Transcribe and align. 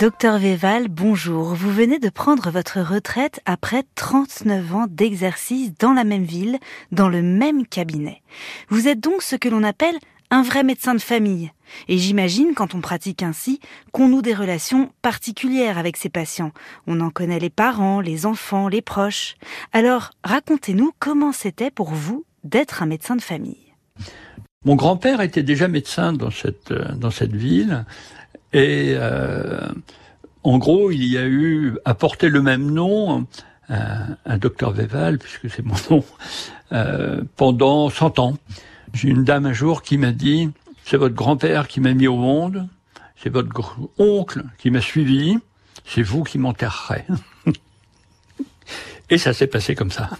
Docteur 0.00 0.38
Véval, 0.38 0.88
bonjour. 0.88 1.54
Vous 1.54 1.70
venez 1.70 1.98
de 1.98 2.08
prendre 2.08 2.48
votre 2.48 2.80
retraite 2.80 3.42
après 3.44 3.82
39 3.96 4.74
ans 4.74 4.86
d'exercice 4.88 5.74
dans 5.78 5.92
la 5.92 6.04
même 6.04 6.24
ville, 6.24 6.56
dans 6.90 7.10
le 7.10 7.20
même 7.20 7.66
cabinet. 7.66 8.22
Vous 8.70 8.88
êtes 8.88 8.98
donc 8.98 9.20
ce 9.20 9.36
que 9.36 9.50
l'on 9.50 9.62
appelle 9.62 9.98
un 10.30 10.40
vrai 10.40 10.62
médecin 10.62 10.94
de 10.94 11.02
famille. 11.02 11.52
Et 11.86 11.98
j'imagine, 11.98 12.54
quand 12.54 12.74
on 12.74 12.80
pratique 12.80 13.22
ainsi, 13.22 13.60
qu'on 13.92 14.08
noue 14.08 14.22
des 14.22 14.32
relations 14.32 14.90
particulières 15.02 15.76
avec 15.76 15.98
ses 15.98 16.08
patients. 16.08 16.52
On 16.86 17.02
en 17.02 17.10
connaît 17.10 17.38
les 17.38 17.50
parents, 17.50 18.00
les 18.00 18.24
enfants, 18.24 18.68
les 18.68 18.80
proches. 18.80 19.36
Alors, 19.74 20.12
racontez-nous 20.24 20.92
comment 20.98 21.32
c'était 21.32 21.70
pour 21.70 21.90
vous 21.90 22.24
d'être 22.42 22.82
un 22.82 22.86
médecin 22.86 23.16
de 23.16 23.22
famille. 23.22 23.74
Mon 24.64 24.76
grand-père 24.76 25.20
était 25.20 25.42
déjà 25.42 25.68
médecin 25.68 26.14
dans 26.14 26.30
cette, 26.30 26.70
euh, 26.70 26.94
dans 26.94 27.10
cette 27.10 27.34
ville. 27.34 27.84
Et 28.52 28.94
euh, 28.96 29.68
en 30.42 30.58
gros, 30.58 30.90
il 30.90 31.04
y 31.04 31.18
a 31.18 31.26
eu, 31.26 31.76
à 31.84 31.94
porter 31.94 32.28
le 32.28 32.42
même 32.42 32.70
nom, 32.70 33.26
un, 33.68 34.16
un 34.26 34.38
docteur 34.38 34.72
Véval, 34.72 35.18
puisque 35.18 35.50
c'est 35.50 35.64
mon 35.64 35.76
nom, 35.90 36.04
euh, 36.72 37.22
pendant 37.36 37.90
100 37.90 38.18
ans. 38.18 38.38
J'ai 38.92 39.08
une 39.08 39.24
dame 39.24 39.46
un 39.46 39.52
jour 39.52 39.82
qui 39.82 39.98
m'a 39.98 40.12
dit, 40.12 40.50
c'est 40.84 40.96
votre 40.96 41.14
grand-père 41.14 41.68
qui 41.68 41.80
m'a 41.80 41.94
mis 41.94 42.08
au 42.08 42.16
monde, 42.16 42.68
c'est 43.16 43.30
votre 43.30 43.78
oncle 43.98 44.44
qui 44.58 44.70
m'a 44.70 44.80
suivi, 44.80 45.38
c'est 45.84 46.02
vous 46.02 46.24
qui 46.24 46.38
m'enterrerez. 46.38 47.04
Et 49.10 49.18
ça 49.18 49.32
s'est 49.32 49.46
passé 49.46 49.74
comme 49.74 49.90
ça. 49.90 50.10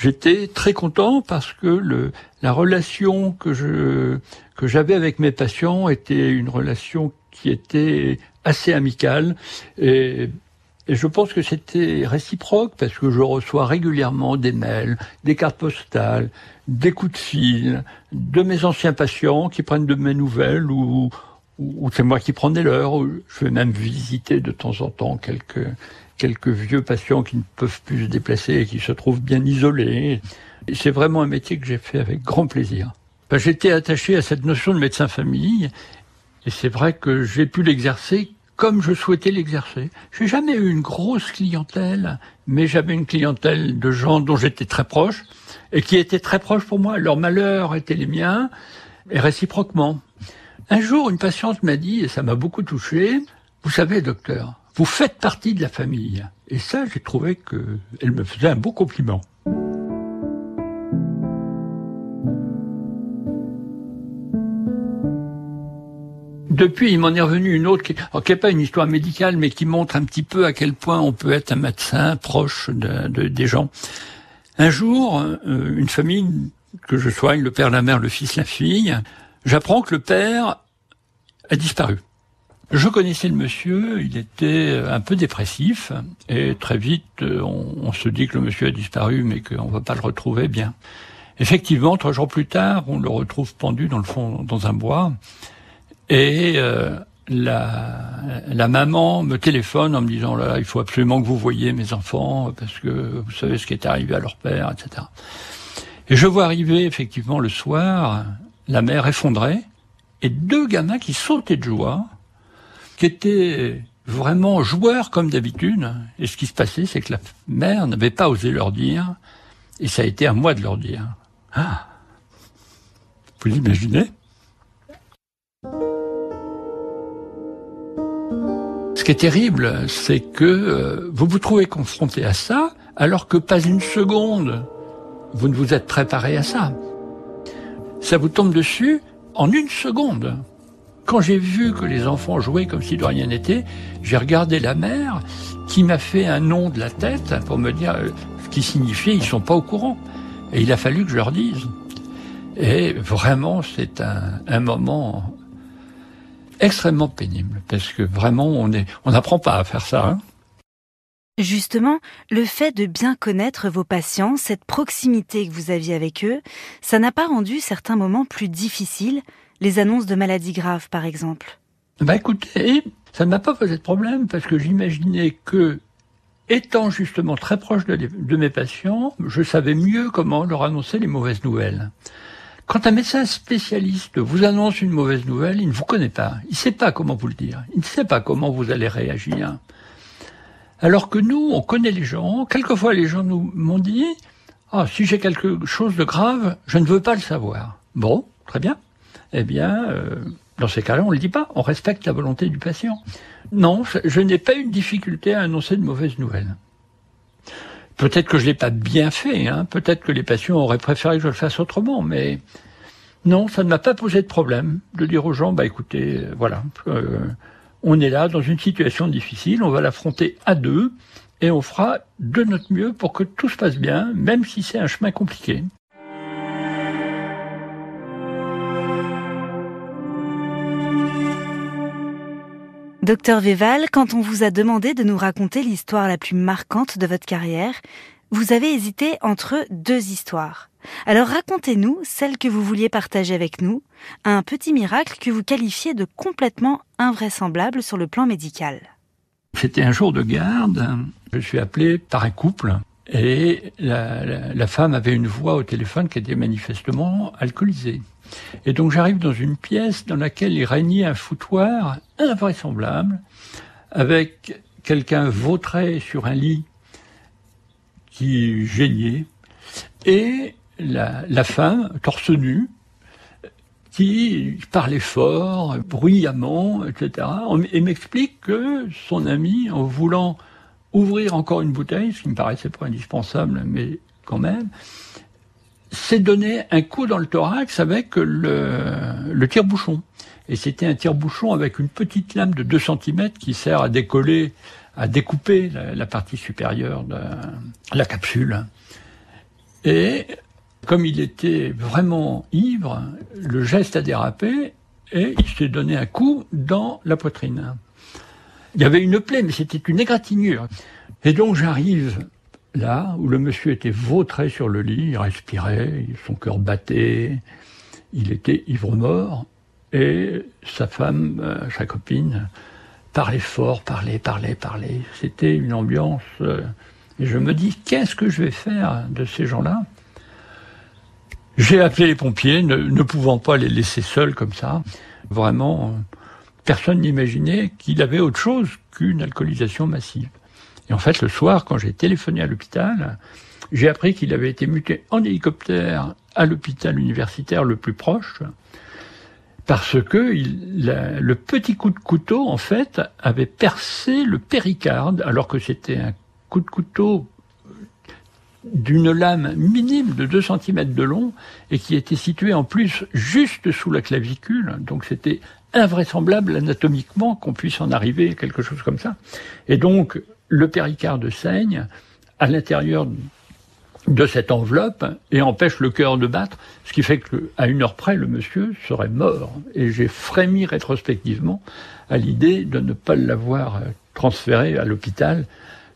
J'étais 0.00 0.48
très 0.48 0.72
content 0.72 1.20
parce 1.20 1.52
que 1.52 1.66
le, 1.66 2.12
la 2.40 2.52
relation 2.52 3.32
que 3.32 3.52
je 3.52 4.18
que 4.56 4.66
j'avais 4.66 4.94
avec 4.94 5.18
mes 5.18 5.30
patients 5.30 5.90
était 5.90 6.30
une 6.30 6.48
relation 6.48 7.12
qui 7.30 7.50
était 7.50 8.18
assez 8.44 8.72
amicale. 8.72 9.36
Et, 9.76 10.30
et 10.88 10.94
je 10.94 11.06
pense 11.06 11.34
que 11.34 11.42
c'était 11.42 12.06
réciproque 12.06 12.72
parce 12.78 12.98
que 12.98 13.10
je 13.10 13.20
reçois 13.20 13.66
régulièrement 13.66 14.38
des 14.38 14.52
mails, 14.52 14.96
des 15.24 15.36
cartes 15.36 15.58
postales, 15.58 16.30
des 16.66 16.92
coups 16.92 17.12
de 17.12 17.18
fil 17.18 17.84
de 18.12 18.42
mes 18.42 18.64
anciens 18.64 18.94
patients 18.94 19.50
qui 19.50 19.62
prennent 19.62 19.86
de 19.86 19.94
mes 19.94 20.14
nouvelles 20.14 20.70
ou, 20.70 21.10
ou 21.60 21.90
c'est 21.92 22.02
moi 22.02 22.18
qui 22.18 22.32
prends 22.32 22.50
des 22.50 22.62
leurs. 22.62 23.04
Je 23.28 23.44
vais 23.44 23.50
même 23.50 23.70
visiter 23.70 24.40
de 24.40 24.50
temps 24.50 24.80
en 24.80 24.90
temps 24.90 25.16
quelques 25.18 25.66
quelques 26.16 26.48
vieux 26.48 26.82
patients 26.82 27.22
qui 27.22 27.36
ne 27.36 27.42
peuvent 27.56 27.80
plus 27.84 28.04
se 28.04 28.08
déplacer 28.08 28.54
et 28.54 28.66
qui 28.66 28.78
se 28.78 28.92
trouvent 28.92 29.22
bien 29.22 29.44
isolés. 29.44 30.20
C'est 30.74 30.90
vraiment 30.90 31.22
un 31.22 31.26
métier 31.26 31.58
que 31.58 31.66
j'ai 31.66 31.78
fait 31.78 31.98
avec 31.98 32.22
grand 32.22 32.46
plaisir. 32.46 32.92
Ben, 33.30 33.38
J'étais 33.38 33.72
attaché 33.72 34.16
à 34.16 34.22
cette 34.22 34.44
notion 34.44 34.74
de 34.74 34.78
médecin 34.78 35.08
famille 35.08 35.70
et 36.44 36.50
c'est 36.50 36.68
vrai 36.68 36.92
que 36.94 37.22
j'ai 37.22 37.46
pu 37.46 37.62
l'exercer 37.62 38.32
comme 38.56 38.82
je 38.82 38.92
souhaitais 38.92 39.30
l'exercer. 39.30 39.88
J'ai 40.12 40.26
jamais 40.26 40.52
eu 40.52 40.70
une 40.70 40.82
grosse 40.82 41.32
clientèle, 41.32 42.18
mais 42.46 42.66
j'avais 42.66 42.92
une 42.92 43.06
clientèle 43.06 43.78
de 43.78 43.90
gens 43.90 44.20
dont 44.20 44.36
j'étais 44.36 44.66
très 44.66 44.84
proche 44.84 45.22
et 45.72 45.80
qui 45.80 45.96
étaient 45.96 46.20
très 46.20 46.38
proches 46.38 46.66
pour 46.66 46.78
moi. 46.78 46.98
Leurs 46.98 47.16
malheurs 47.16 47.74
étaient 47.74 47.94
les 47.94 48.06
miens 48.06 48.50
et 49.10 49.18
réciproquement. 49.18 50.02
Un 50.72 50.80
jour, 50.80 51.10
une 51.10 51.18
patiente 51.18 51.64
m'a 51.64 51.76
dit, 51.76 51.98
et 51.98 52.08
ça 52.08 52.22
m'a 52.22 52.36
beaucoup 52.36 52.62
touché, 52.62 53.20
vous 53.64 53.70
savez, 53.70 54.02
docteur, 54.02 54.54
vous 54.76 54.84
faites 54.84 55.18
partie 55.18 55.52
de 55.52 55.60
la 55.60 55.68
famille. 55.68 56.24
Et 56.46 56.60
ça, 56.60 56.84
j'ai 56.86 57.00
trouvé 57.00 57.34
qu'elle 57.34 58.12
me 58.12 58.22
faisait 58.22 58.50
un 58.50 58.54
beau 58.54 58.70
compliment. 58.70 59.20
Depuis, 66.50 66.92
il 66.92 67.00
m'en 67.00 67.12
est 67.14 67.20
revenu 67.20 67.52
une 67.52 67.66
autre 67.66 67.82
qui 67.82 67.96
n'est 68.28 68.36
pas 68.36 68.50
une 68.50 68.60
histoire 68.60 68.86
médicale, 68.86 69.36
mais 69.36 69.50
qui 69.50 69.66
montre 69.66 69.96
un 69.96 70.04
petit 70.04 70.22
peu 70.22 70.44
à 70.44 70.52
quel 70.52 70.74
point 70.74 71.00
on 71.00 71.12
peut 71.12 71.32
être 71.32 71.50
un 71.50 71.56
médecin 71.56 72.14
proche 72.14 72.70
de, 72.70 73.08
de, 73.08 73.26
des 73.26 73.46
gens. 73.48 73.70
Un 74.56 74.70
jour, 74.70 75.20
euh, 75.20 75.74
une 75.76 75.88
famille 75.88 76.26
que 76.86 76.96
je 76.96 77.10
soigne, 77.10 77.42
le 77.42 77.50
père, 77.50 77.70
la 77.70 77.82
mère, 77.82 77.98
le 77.98 78.08
fils, 78.08 78.36
la 78.36 78.44
fille, 78.44 78.96
j'apprends 79.44 79.82
que 79.82 79.94
le 79.94 80.00
père 80.00 80.56
a 81.48 81.56
disparu. 81.56 81.98
Je 82.70 82.88
connaissais 82.88 83.28
le 83.28 83.34
monsieur, 83.34 84.00
il 84.00 84.16
était 84.16 84.80
un 84.88 85.00
peu 85.00 85.16
dépressif, 85.16 85.92
et 86.28 86.54
très 86.54 86.78
vite, 86.78 87.22
on, 87.22 87.74
on 87.82 87.92
se 87.92 88.08
dit 88.08 88.28
que 88.28 88.38
le 88.38 88.44
monsieur 88.44 88.68
a 88.68 88.70
disparu, 88.70 89.24
mais 89.24 89.40
qu'on 89.40 89.66
va 89.66 89.80
pas 89.80 89.94
le 89.94 90.00
retrouver 90.00 90.46
bien. 90.46 90.74
Effectivement, 91.40 91.96
trois 91.96 92.12
jours 92.12 92.28
plus 92.28 92.46
tard, 92.46 92.84
on 92.86 93.00
le 93.00 93.08
retrouve 93.08 93.54
pendu 93.54 93.88
dans 93.88 93.98
le 93.98 94.04
fond, 94.04 94.44
dans 94.44 94.68
un 94.68 94.72
bois, 94.72 95.12
et 96.10 96.54
euh, 96.56 96.98
la, 97.28 98.00
la 98.48 98.68
maman 98.68 99.22
me 99.22 99.38
téléphone 99.38 99.96
en 99.96 100.00
me 100.00 100.08
disant 100.08 100.34
là, 100.34 100.58
il 100.58 100.64
faut 100.64 100.80
absolument 100.80 101.22
que 101.22 101.26
vous 101.26 101.38
voyiez 101.38 101.72
mes 101.72 101.92
enfants 101.92 102.52
parce 102.56 102.78
que 102.80 103.22
vous 103.24 103.30
savez 103.30 103.56
ce 103.56 103.66
qui 103.66 103.72
est 103.72 103.86
arrivé 103.86 104.14
à 104.16 104.18
leur 104.18 104.36
père, 104.36 104.70
etc. 104.72 105.06
Et 106.08 106.16
je 106.16 106.26
vois 106.26 106.44
arriver 106.44 106.84
effectivement 106.84 107.38
le 107.38 107.48
soir 107.48 108.24
la 108.70 108.82
mère 108.82 109.06
effondrée 109.06 109.60
et 110.22 110.28
deux 110.28 110.66
gamins 110.66 110.98
qui 110.98 111.12
sautaient 111.12 111.56
de 111.56 111.64
joie, 111.64 112.06
qui 112.96 113.06
étaient 113.06 113.82
vraiment 114.06 114.62
joueurs 114.62 115.10
comme 115.10 115.30
d'habitude. 115.30 115.92
Et 116.18 116.26
ce 116.26 116.36
qui 116.36 116.46
se 116.46 116.52
passait, 116.52 116.86
c'est 116.86 117.00
que 117.00 117.12
la 117.12 117.20
mère 117.48 117.86
n'avait 117.86 118.10
pas 118.10 118.28
osé 118.28 118.50
leur 118.50 118.72
dire, 118.72 119.14
et 119.80 119.88
ça 119.88 120.02
a 120.02 120.04
été 120.04 120.26
à 120.26 120.32
moi 120.32 120.54
de 120.54 120.62
leur 120.62 120.76
dire. 120.76 121.06
Ah, 121.52 121.88
vous 123.40 123.50
imaginez? 123.50 124.12
Ce 128.94 129.04
qui 129.04 129.10
est 129.10 129.20
terrible, 129.20 129.88
c'est 129.88 130.20
que 130.20 130.44
euh, 130.44 131.10
vous 131.12 131.26
vous 131.26 131.38
trouvez 131.38 131.66
confronté 131.66 132.24
à 132.24 132.34
ça, 132.34 132.74
alors 132.96 133.26
que 133.26 133.38
pas 133.38 133.58
une 133.58 133.80
seconde, 133.80 134.66
vous 135.32 135.48
ne 135.48 135.54
vous 135.54 135.72
êtes 135.72 135.86
préparé 135.86 136.36
à 136.36 136.42
ça. 136.42 136.72
Ça 138.10 138.18
vous 138.18 138.28
tombe 138.28 138.52
dessus 138.52 139.00
en 139.36 139.52
une 139.52 139.68
seconde. 139.68 140.36
Quand 141.06 141.20
j'ai 141.20 141.38
vu 141.38 141.72
que 141.72 141.84
les 141.84 142.08
enfants 142.08 142.40
jouaient 142.40 142.66
comme 142.66 142.82
si 142.82 142.96
de 142.96 143.04
rien 143.04 143.28
n'était, 143.28 143.64
j'ai 144.02 144.16
regardé 144.16 144.58
la 144.58 144.74
mère 144.74 145.20
qui 145.68 145.84
m'a 145.84 145.96
fait 145.96 146.26
un 146.26 146.40
nom 146.40 146.70
de 146.70 146.80
la 146.80 146.90
tête 146.90 147.38
pour 147.46 147.56
me 147.56 147.70
dire 147.70 147.94
euh, 147.94 148.08
ce 148.42 148.48
qui 148.48 148.62
signifiait 148.62 149.14
ils 149.14 149.22
sont 149.22 149.38
pas 149.38 149.54
au 149.54 149.62
courant. 149.62 149.96
Et 150.52 150.60
il 150.60 150.72
a 150.72 150.76
fallu 150.76 151.04
que 151.04 151.12
je 151.12 151.14
leur 151.14 151.30
dise. 151.30 151.68
Et 152.56 152.94
vraiment, 152.94 153.62
c'est 153.62 154.00
un, 154.00 154.58
moment 154.58 155.32
extrêmement 156.58 157.06
pénible 157.06 157.62
parce 157.68 157.92
que 157.92 158.02
vraiment 158.02 158.48
on 158.48 159.10
n'apprend 159.12 159.38
pas 159.38 159.58
à 159.58 159.62
faire 159.62 159.82
ça. 159.82 160.08
Hein 160.08 160.18
Justement, 161.40 162.00
le 162.30 162.44
fait 162.44 162.76
de 162.76 162.84
bien 162.84 163.14
connaître 163.14 163.70
vos 163.70 163.82
patients, 163.82 164.36
cette 164.36 164.62
proximité 164.66 165.48
que 165.48 165.52
vous 165.52 165.70
aviez 165.70 165.94
avec 165.94 166.22
eux, 166.22 166.42
ça 166.82 166.98
n'a 166.98 167.12
pas 167.12 167.26
rendu 167.26 167.60
certains 167.60 167.96
moments 167.96 168.26
plus 168.26 168.48
difficiles, 168.48 169.22
les 169.62 169.78
annonces 169.78 170.04
de 170.04 170.14
maladies 170.14 170.52
graves 170.52 170.90
par 170.90 171.06
exemple. 171.06 171.58
Bah 172.00 172.14
écoutez, 172.14 172.84
ça 173.14 173.24
ne 173.24 173.30
m'a 173.30 173.38
pas 173.38 173.54
posé 173.54 173.78
de 173.78 173.82
problème 173.82 174.26
parce 174.26 174.44
que 174.44 174.58
j'imaginais 174.58 175.38
que 175.46 175.80
étant 176.50 176.90
justement 176.90 177.36
très 177.36 177.58
proche 177.58 177.86
de, 177.86 177.96
de 177.96 178.36
mes 178.36 178.50
patients, 178.50 179.14
je 179.18 179.42
savais 179.42 179.74
mieux 179.74 180.10
comment 180.10 180.44
leur 180.44 180.62
annoncer 180.62 180.98
les 180.98 181.06
mauvaises 181.06 181.42
nouvelles. 181.42 181.90
Quand 182.66 182.86
un 182.86 182.90
médecin 182.90 183.24
spécialiste 183.24 184.18
vous 184.18 184.44
annonce 184.44 184.82
une 184.82 184.90
mauvaise 184.90 185.24
nouvelle, 185.24 185.62
il 185.62 185.68
ne 185.68 185.72
vous 185.72 185.84
connaît 185.84 186.10
pas. 186.10 186.34
Il 186.44 186.50
ne 186.50 186.56
sait 186.56 186.72
pas 186.72 186.92
comment 186.92 187.14
vous 187.14 187.28
le 187.28 187.34
dire. 187.34 187.64
Il 187.72 187.80
ne 187.80 187.84
sait 187.84 188.04
pas 188.04 188.20
comment 188.20 188.50
vous 188.50 188.70
allez 188.70 188.88
réagir. 188.88 189.56
Alors 190.80 191.08
que 191.08 191.18
nous, 191.18 191.50
on 191.52 191.60
connaît 191.60 191.90
les 191.90 192.04
gens. 192.04 192.46
Quelquefois, 192.46 192.94
les 192.94 193.06
gens 193.06 193.22
nous 193.22 193.50
m'ont 193.54 193.78
dit, 193.78 194.06
ah, 194.72 194.86
si 194.86 195.04
j'ai 195.04 195.18
quelque 195.18 195.64
chose 195.66 195.96
de 195.96 196.04
grave, 196.04 196.56
je 196.66 196.78
ne 196.78 196.84
veux 196.84 197.00
pas 197.00 197.14
le 197.14 197.20
savoir. 197.20 197.78
Bon, 197.94 198.24
très 198.46 198.60
bien. 198.60 198.76
Eh 199.32 199.44
bien, 199.44 199.84
euh, 199.90 200.16
dans 200.58 200.68
ces 200.68 200.82
cas-là, 200.82 201.02
on 201.02 201.08
ne 201.08 201.14
le 201.14 201.18
dit 201.18 201.28
pas. 201.28 201.48
On 201.54 201.62
respecte 201.62 202.06
la 202.06 202.12
volonté 202.12 202.48
du 202.48 202.58
patient. 202.58 203.02
Non, 203.52 203.82
je 204.04 204.20
n'ai 204.20 204.38
pas 204.38 204.54
eu 204.54 204.64
de 204.64 204.70
difficulté 204.70 205.34
à 205.34 205.40
annoncer 205.40 205.76
de 205.76 205.82
mauvaises 205.82 206.18
nouvelles. 206.18 206.56
Peut-être 207.96 208.28
que 208.28 208.38
je 208.38 208.46
l'ai 208.46 208.54
pas 208.54 208.70
bien 208.70 209.10
fait, 209.10 209.48
hein. 209.48 209.66
peut-être 209.66 210.02
que 210.02 210.12
les 210.12 210.22
patients 210.22 210.56
auraient 210.56 210.78
préféré 210.78 211.16
que 211.16 211.22
je 211.22 211.28
le 211.28 211.34
fasse 211.34 211.60
autrement, 211.60 212.00
mais 212.00 212.38
non, 213.26 213.46
ça 213.46 213.62
ne 213.62 213.68
m'a 213.68 213.78
pas 213.78 213.92
posé 213.92 214.22
de 214.22 214.26
problème 214.26 214.80
de 214.94 215.04
dire 215.04 215.26
aux 215.26 215.34
gens, 215.34 215.52
bah 215.52 215.66
écoutez, 215.66 216.16
euh, 216.16 216.34
voilà, 216.38 216.62
euh, 216.86 217.18
on 217.82 218.00
est 218.00 218.10
là 218.10 218.28
dans 218.28 218.42
une 218.42 218.58
situation 218.58 219.08
difficile, 219.08 219.62
on 219.62 219.70
va 219.70 219.80
l'affronter 219.80 220.36
à 220.46 220.54
deux, 220.54 220.92
et 221.40 221.50
on 221.50 221.62
fera 221.62 221.98
de 222.18 222.44
notre 222.44 222.72
mieux 222.72 222.92
pour 222.92 223.12
que 223.12 223.24
tout 223.24 223.48
se 223.48 223.56
passe 223.56 223.76
bien, 223.76 224.12
même 224.14 224.44
si 224.44 224.62
c'est 224.62 224.78
un 224.78 224.86
chemin 224.86 225.10
compliqué. 225.10 225.64
Docteur 233.02 233.40
Véval, 233.40 233.86
quand 233.90 234.14
on 234.14 234.20
vous 234.20 234.44
a 234.44 234.50
demandé 234.50 234.92
de 234.94 235.02
nous 235.02 235.16
raconter 235.16 235.62
l'histoire 235.62 236.06
la 236.06 236.18
plus 236.18 236.36
marquante 236.36 236.98
de 236.98 237.06
votre 237.06 237.26
carrière, 237.26 237.74
vous 238.30 238.52
avez 238.52 238.72
hésité 238.72 239.16
entre 239.22 239.64
deux 239.70 240.10
histoires. 240.10 240.69
Alors 241.06 241.28
racontez-nous 241.28 241.98
celle 242.02 242.38
que 242.38 242.48
vous 242.48 242.62
vouliez 242.62 242.88
partager 242.88 243.34
avec 243.34 243.60
nous, 243.60 243.82
un 244.24 244.42
petit 244.42 244.72
miracle 244.72 245.18
que 245.20 245.30
vous 245.30 245.42
qualifiez 245.42 245.94
de 245.94 246.06
complètement 246.16 246.80
invraisemblable 246.98 247.82
sur 247.82 247.96
le 247.96 248.06
plan 248.06 248.26
médical. 248.26 248.80
C'était 249.54 249.82
un 249.82 249.92
jour 249.92 250.12
de 250.12 250.22
garde, 250.22 250.96
je 251.32 251.40
suis 251.40 251.58
appelé 251.58 251.98
par 251.98 252.24
un 252.24 252.30
couple 252.30 252.78
et 253.12 253.72
la, 253.78 254.66
femme 254.66 254.94
avait 254.94 255.14
une 255.14 255.26
voix 255.26 255.54
au 255.56 255.62
téléphone 255.62 256.08
qui 256.08 256.18
était 256.18 256.36
manifestement 256.36 257.32
alcoolisée. 257.38 258.02
Et 258.64 258.72
donc 258.72 258.92
j'arrive 258.92 259.18
dans 259.18 259.32
une 259.32 259.56
pièce 259.56 260.06
dans 260.06 260.16
laquelle 260.16 260.52
il 260.52 260.64
régnait 260.64 261.04
un 261.04 261.14
foutoir 261.14 261.98
invraisemblable, 262.18 263.20
avec 263.90 264.62
quelqu'un 264.84 265.28
vautré 265.28 265.98
sur 265.98 266.26
un 266.26 266.34
lit 266.34 266.64
qui 268.10 268.64
geignait, 268.66 269.24
et 270.06 270.54
la, 270.80 271.24
la 271.28 271.44
femme, 271.44 271.98
torse 272.02 272.30
nu, 272.30 272.68
qui 273.90 274.58
parlait 274.70 275.00
fort, 275.00 275.76
bruyamment, 275.78 276.84
etc. 276.86 277.26
Et 277.72 277.80
m'explique 277.80 278.40
que 278.40 278.88
son 279.08 279.26
ami, 279.26 279.70
en 279.70 279.82
voulant 279.82 280.38
ouvrir 280.92 281.34
encore 281.34 281.60
une 281.60 281.72
bouteille, 281.72 282.12
ce 282.12 282.22
qui 282.22 282.28
me 282.28 282.34
paraissait 282.34 282.70
pas 282.70 282.86
indispensable, 282.86 283.62
mais 283.64 283.98
quand 284.24 284.38
même, 284.38 284.68
s'est 285.90 286.20
donné 286.20 286.62
un 286.70 286.82
coup 286.82 287.06
dans 287.06 287.18
le 287.18 287.26
thorax 287.26 287.80
avec 287.80 288.16
le, 288.16 289.32
le 289.32 289.48
tire-bouchon. 289.48 290.02
Et 290.48 290.56
c'était 290.56 290.86
un 290.86 290.94
tire-bouchon 290.94 291.52
avec 291.52 291.78
une 291.78 291.88
petite 291.88 292.34
lame 292.34 292.54
de 292.54 292.62
2 292.62 292.78
cm 292.78 293.30
qui 293.38 293.54
sert 293.54 293.82
à 293.82 293.88
décoller, 293.88 294.52
à 294.96 295.08
découper 295.08 295.68
la, 295.68 295.94
la 295.94 296.06
partie 296.06 296.36
supérieure 296.36 297.04
de 297.04 297.16
la 297.92 298.04
capsule. 298.04 298.66
Et 299.84 300.26
comme 300.86 301.06
il 301.06 301.20
était 301.20 301.72
vraiment 301.76 302.46
ivre, 302.52 303.02
le 303.34 303.64
geste 303.64 303.96
a 303.96 304.02
dérapé 304.02 304.72
et 305.12 305.34
il 305.38 305.46
s'est 305.46 305.68
donné 305.68 305.96
un 305.96 306.06
coup 306.06 306.44
dans 306.52 307.00
la 307.04 307.16
poitrine. 307.16 307.74
Il 308.74 308.80
y 308.80 308.84
avait 308.84 309.02
une 309.02 309.20
plaie, 309.20 309.42
mais 309.42 309.52
c'était 309.52 309.82
une 309.88 310.00
égratignure. 310.00 310.68
Et 311.24 311.32
donc 311.32 311.56
j'arrive 311.56 312.26
là 312.74 313.16
où 313.18 313.28
le 313.28 313.38
monsieur 313.38 313.72
était 313.72 313.90
vautré 313.90 314.48
sur 314.48 314.68
le 314.68 314.82
lit, 314.82 315.10
il 315.10 315.18
respirait, 315.18 316.06
son 316.26 316.34
cœur 316.34 316.58
battait, 316.58 317.40
il 318.12 318.32
était 318.32 318.64
ivre-mort, 318.66 319.46
et 319.92 320.44
sa 320.64 320.86
femme, 320.86 321.40
euh, 321.42 321.68
sa 321.70 321.84
copine, 321.86 322.48
parlait 323.12 323.40
fort, 323.40 323.82
parlait, 323.82 324.18
parlait, 324.18 324.54
parlait. 324.54 325.00
C'était 325.20 325.56
une 325.56 325.72
ambiance. 325.72 326.22
Euh, 326.40 326.62
et 327.18 327.26
je 327.26 327.38
me 327.38 327.54
dis, 327.54 327.76
qu'est-ce 327.84 328.14
que 328.14 328.30
je 328.30 328.44
vais 328.44 328.52
faire 328.52 329.04
de 329.10 329.24
ces 329.24 329.46
gens-là? 329.46 329.82
J'ai 331.56 331.80
appelé 331.80 332.06
les 332.06 332.14
pompiers, 332.14 332.62
ne, 332.62 333.02
pouvant 333.02 333.38
pas 333.38 333.56
les 333.56 333.68
laisser 333.68 334.02
seuls 334.02 334.34
comme 334.34 334.52
ça. 334.52 334.82
Vraiment, 335.28 335.94
personne 336.64 337.00
n'imaginait 337.00 337.72
qu'il 337.78 338.02
avait 338.02 338.20
autre 338.20 338.38
chose 338.38 338.68
qu'une 338.92 339.22
alcoolisation 339.22 339.86
massive. 339.86 340.28
Et 340.88 340.92
en 340.92 340.98
fait, 340.98 341.22
le 341.22 341.28
soir, 341.28 341.64
quand 341.64 341.78
j'ai 341.78 341.92
téléphoné 341.92 342.42
à 342.42 342.46
l'hôpital, 342.46 343.18
j'ai 343.72 343.88
appris 343.88 344.14
qu'il 344.14 344.32
avait 344.34 344.50
été 344.50 344.66
muté 344.66 345.04
en 345.10 345.22
hélicoptère 345.22 346.14
à 346.34 346.46
l'hôpital 346.46 346.98
universitaire 346.98 347.64
le 347.64 347.76
plus 347.76 347.94
proche, 347.94 348.42
parce 349.66 350.02
que 350.02 350.18
le 350.18 351.34
petit 351.34 351.76
coup 351.76 351.90
de 351.90 351.98
couteau, 351.98 352.48
en 352.48 352.56
fait, 352.56 353.00
avait 353.20 353.46
percé 353.46 354.24
le 354.24 354.38
péricarde, 354.38 355.22
alors 355.24 355.46
que 355.46 355.58
c'était 355.58 355.98
un 355.98 356.14
coup 356.48 356.60
de 356.60 356.70
couteau 356.70 357.28
d'une 358.64 359.10
lame 359.10 359.54
minime 359.56 360.14
de 360.14 360.26
2 360.26 360.42
cm 360.42 360.92
de 360.92 361.02
long 361.02 361.32
et 361.70 361.78
qui 361.78 361.94
était 361.96 362.16
situé 362.16 362.52
en 362.52 362.64
plus 362.64 363.04
juste 363.12 363.72
sous 363.72 363.90
la 363.90 364.02
clavicule. 364.02 364.76
Donc 364.80 365.04
c'était 365.04 365.40
invraisemblable 365.72 366.56
anatomiquement 366.56 367.36
qu'on 367.36 367.52
puisse 367.52 367.80
en 367.80 367.90
arriver 367.90 368.30
à 368.30 368.34
quelque 368.34 368.62
chose 368.62 368.82
comme 368.82 368.98
ça. 368.98 369.16
Et 369.68 369.76
donc 369.76 370.20
le 370.48 370.68
péricarde 370.68 371.30
saigne 371.30 371.86
à 372.38 372.46
l'intérieur 372.48 373.06
de 374.08 374.26
cette 374.26 374.50
enveloppe 374.50 375.04
et 375.30 375.42
empêche 375.42 375.78
le 375.78 375.90
cœur 375.90 376.18
de 376.18 376.26
battre, 376.26 376.58
ce 376.84 376.92
qui 376.92 377.02
fait 377.02 377.20
qu'à 377.20 377.66
une 377.66 377.82
heure 377.82 377.94
près, 377.94 378.16
le 378.16 378.26
monsieur 378.26 378.74
serait 378.88 379.08
mort. 379.08 379.52
Et 379.74 379.92
j'ai 379.92 380.08
frémi 380.08 380.66
rétrospectivement 380.66 381.62
à 382.08 382.16
l'idée 382.16 382.64
de 382.64 382.80
ne 382.80 382.92
pas 382.92 383.14
l'avoir 383.14 383.80
transféré 384.14 384.76
à 384.76 384.84
l'hôpital 384.84 385.46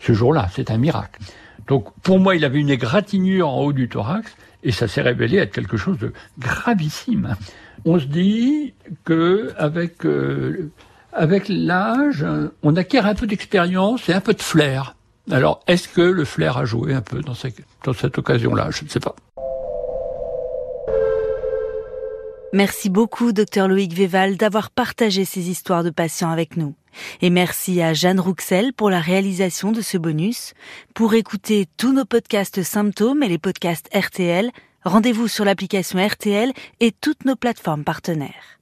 ce 0.01 0.13
jour-là. 0.13 0.49
C'est 0.53 0.71
un 0.71 0.79
miracle. 0.79 1.21
Donc 1.69 1.87
pour 2.03 2.19
moi, 2.21 2.37
il 2.37 2.45
avait 2.45 2.61
une 2.61 2.71
égratignure 2.71 3.49
en 3.49 3.61
haut 3.61 3.73
du 3.73 3.89
thorax 3.89 4.37
et 4.63 4.73
ça 4.73 4.89
s'est 4.89 5.03
révélé 5.03 5.39
être 5.39 5.53
quelque 5.53 5.77
chose 5.77 5.99
de 5.99 6.13
gravissime. 6.39 7.37
On 7.85 7.99
se 7.99 8.07
dit 8.07 8.75
que 9.05 9.53
avec 9.57 10.05
euh, 10.07 10.71
avec 11.13 11.49
l'âge, 11.49 12.27
on 12.63 12.77
acquiert 12.77 13.07
un 13.07 13.15
peu 13.15 13.27
d'expérience 13.27 14.09
et 14.09 14.13
un 14.13 14.21
peu 14.21 14.35
de 14.35 14.43
flair. 14.43 14.97
Alors, 15.31 15.61
est-ce 15.67 15.89
que 15.89 16.03
le 16.03 16.25
flair 16.25 16.59
a 16.59 16.65
joué 16.65 16.93
un 16.93 17.01
peu 17.01 17.21
dans 17.21 17.35
cette, 17.35 17.61
dans 17.85 17.95
cette 17.95 18.19
occasion-là? 18.19 18.69
Je 18.71 18.85
ne 18.85 18.89
sais 18.89 19.01
pas. 19.01 19.15
Merci 22.53 22.89
beaucoup, 22.89 23.33
docteur 23.33 23.67
Loïc 23.67 23.93
Véval, 23.95 24.37
d'avoir 24.37 24.71
partagé 24.71 25.25
ces 25.25 25.51
histoires 25.51 25.83
de 25.83 25.91
patients 25.91 26.31
avec 26.31 26.57
nous. 26.57 26.75
Et 27.21 27.31
merci 27.31 27.83
à 27.83 27.95
Jeanne 27.95 28.21
Rouxel 28.21 28.73
pour 28.73 28.91
la 28.91 29.01
réalisation 29.01 29.73
de 29.73 29.81
ce 29.81 29.99
bonus. 29.99 30.55
Pour 30.95 31.15
écouter 31.15 31.67
tous 31.77 31.93
nos 31.93 32.05
podcasts 32.05 32.63
symptômes 32.63 33.23
et 33.23 33.29
les 33.29 33.39
podcasts 33.39 33.89
RTL, 33.95 34.51
rendez-vous 34.85 35.29
sur 35.29 35.45
l'application 35.45 36.05
RTL 36.05 36.53
et 36.81 36.93
toutes 36.93 37.25
nos 37.25 37.37
plateformes 37.37 37.85
partenaires. 37.85 38.61